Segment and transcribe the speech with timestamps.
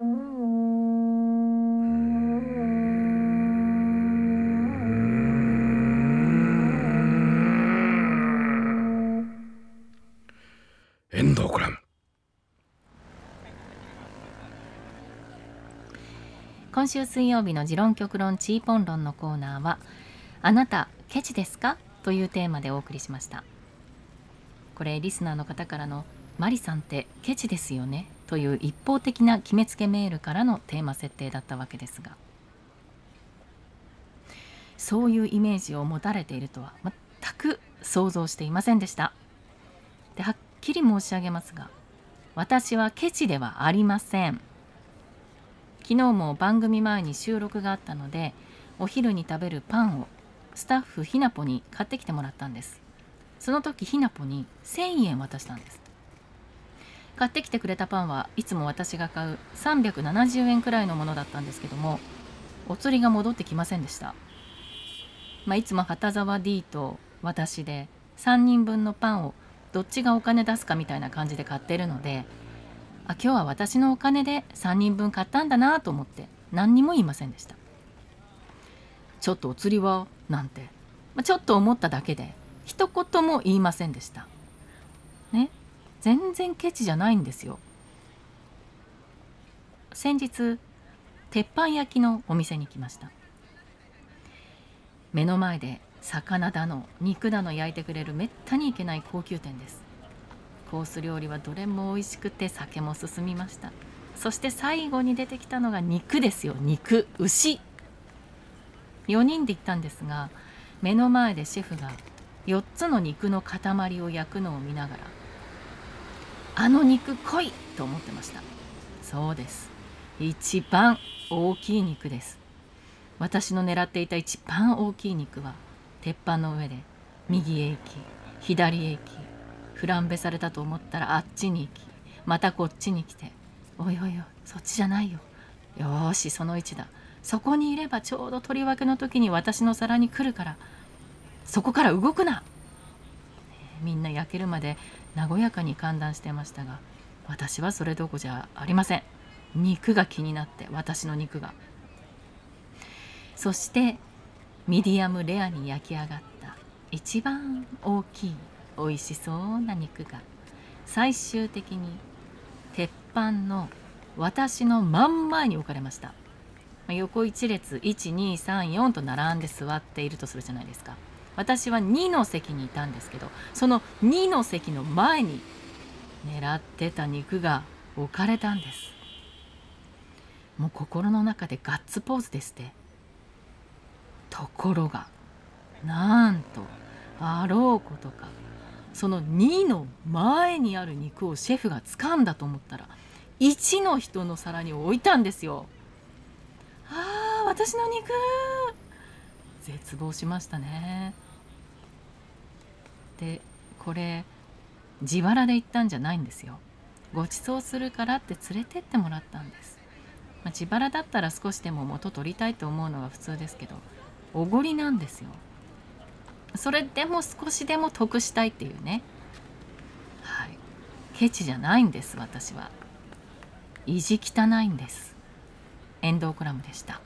[0.00, 0.06] 遠
[11.34, 11.78] 藤クラム
[16.70, 19.80] 今週水曜日の持論極論チーポン論のコーナーは
[20.42, 21.76] あなたケチですか？
[22.04, 23.42] というテーマでお送りしました。
[24.76, 26.04] これリスナーの方からの
[26.38, 28.08] マリさんってケチですよね？
[28.28, 32.16] という一方的な決めつけメールからのテーマ設定だったわけですが。
[34.76, 36.92] そういうイメージを持たれているとは全
[37.36, 39.12] く想像していませんでした。
[40.14, 41.70] ではっきり申し上げますが
[42.36, 44.40] 私はケチではありません。
[45.82, 48.32] 昨日も番組前に収録があったので
[48.78, 50.06] お昼に食べるパンを
[50.54, 52.80] スタッフひなぽに買ってきてもらったんです。
[53.40, 55.80] その時ひなぽに1000円渡したんです。
[57.18, 61.98] 買ってきてくれたパンはいつも私が買う370円くらいのものだったんですけども
[62.68, 64.14] お釣りが戻ってきませんでした、
[65.44, 69.34] まあ、いつも旗沢 D と私で3人分のパンを
[69.72, 72.24] どっちがお金出すかみたいな感じで買ってるので
[73.06, 77.56] あ今日は私のお金で3人分買ったんだなと思って何にも言いませんでした。
[79.20, 80.06] ちょっとお釣りは？
[80.28, 80.62] なんて、
[81.14, 84.26] まあ、ちょっと思っただけで一言も言いませんでした。
[86.00, 87.58] 全然ケチじゃないんですよ。
[89.92, 90.58] 先日
[91.30, 93.10] 鉄板焼きのお店に来ました。
[95.12, 99.80] 目の前で魚だの肉だの焼いてくれるめったにいけない高級店です。
[100.70, 103.72] コース料理はどれも美味しくて酒も進みました。
[104.14, 106.54] そして最後に出てきたのが肉ですよ。
[106.60, 107.60] 肉牛。
[109.08, 110.28] 4人で行ったんですが
[110.82, 111.90] 目の前でシェフが
[112.46, 115.00] 4つの肉の塊を焼くのを見ながら
[116.60, 118.42] あの肉濃いと思ってました。
[119.02, 119.70] そうです。
[120.18, 120.98] 一番
[121.30, 122.36] 大きい肉です。
[123.20, 125.54] 私の狙っていた一番大きい肉は
[126.00, 126.78] 鉄板の上で
[127.28, 127.96] 右へ行き
[128.40, 129.00] 左へ行き
[129.74, 131.86] フランベされたと思ったらあっちに行き
[132.26, 133.30] またこっちに来て
[133.78, 134.12] おいおいおい
[134.44, 135.20] そっちじゃないよ。
[135.78, 136.88] よしその位置だ。
[137.22, 140.56] そこにいればちょうど取り分けの時に私の皿に来るから
[141.44, 142.42] そこから動くな。
[143.82, 144.76] みんな焼けるまで
[145.16, 146.78] 和やかに歓談してましたが
[147.26, 149.02] 私はそれどこじゃありません。
[149.54, 151.52] 肉が気になって私の肉が。
[153.36, 153.96] そして
[154.66, 156.08] ミディアムレアに焼き上がっ
[156.40, 156.56] た
[156.90, 158.34] 一番大きい
[158.76, 160.20] 美味しそうな肉が
[160.86, 161.88] 最終的に
[162.74, 163.68] 鉄板の
[164.16, 166.12] 私の真ん前に置かれました。
[166.88, 170.96] 横一列1234と並んで座っているとするじゃないですか。
[171.38, 175.40] 私は2の席にいたんですけどその2の席の前に
[176.26, 177.62] 狙ってた肉が
[177.96, 178.92] 置かれたんです
[180.58, 182.72] もう心の中でガッツポーズですって
[184.30, 185.06] ところが
[185.86, 186.62] なんと
[187.20, 188.26] あろうことか
[188.92, 192.88] その2の前にある肉をシェフが掴んだと思ったら
[193.38, 195.66] 1の人の皿に置いたんですよ。
[196.90, 198.08] あー私の肉
[199.62, 201.14] 絶望しましたね。
[203.20, 203.40] で
[203.78, 204.24] これ
[205.00, 206.58] 自腹で行ったんじゃないんですよ。
[207.14, 209.78] ご馳走するからって連れてってもらったんです。
[210.44, 213.74] まあ、自腹だったら少しでも元取りたいと思うのが普通ですけど
[214.34, 215.30] おごりなんですよ。
[216.54, 219.02] それでも少しでも得したいっていうね。
[220.22, 220.58] はい。
[221.14, 222.70] ケチじゃないんです私は。
[223.86, 225.14] 意地汚いんです。
[226.02, 227.00] 遠藤クラムでした。